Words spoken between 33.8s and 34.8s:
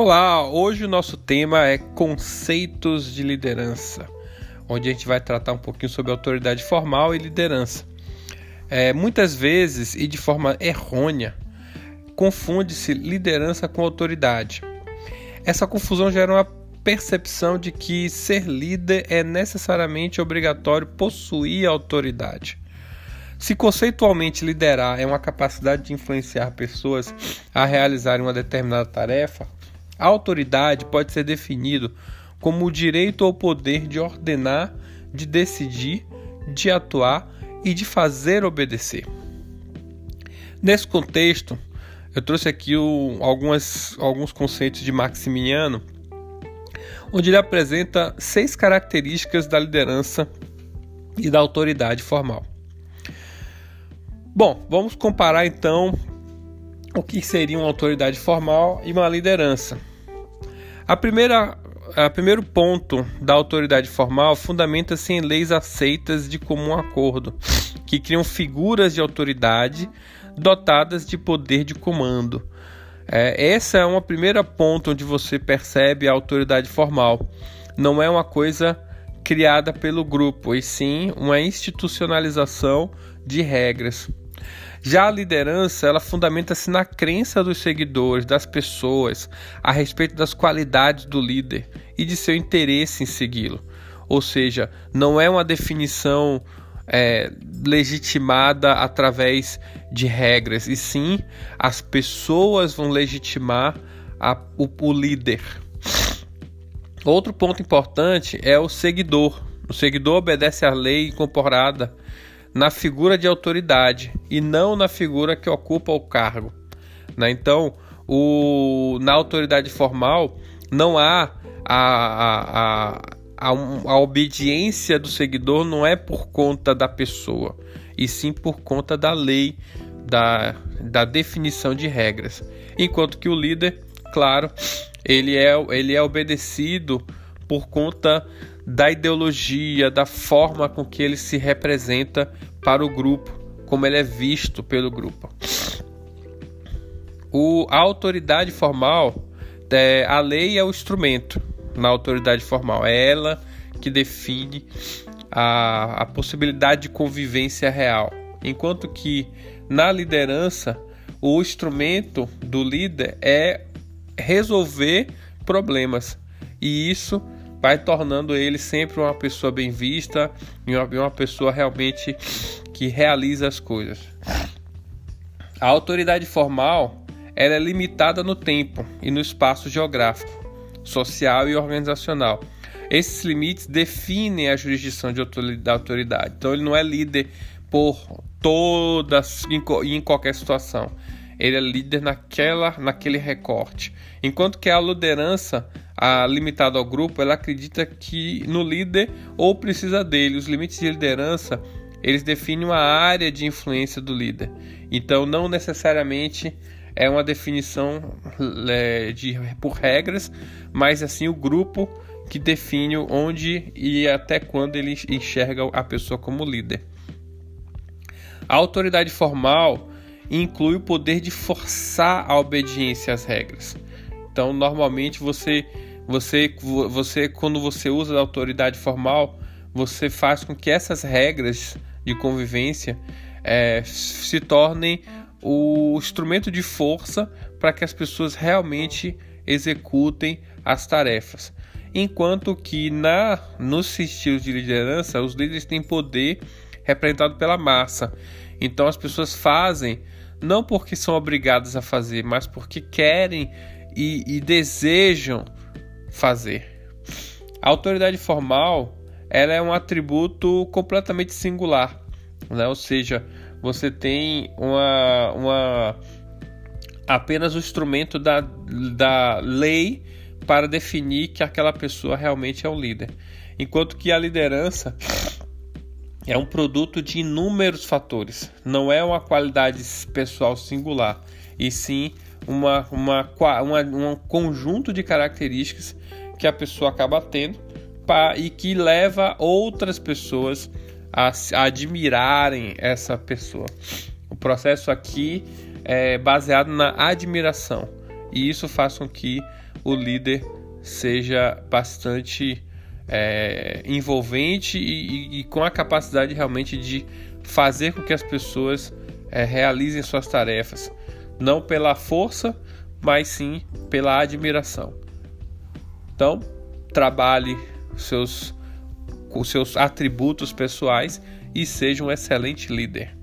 de ordenar,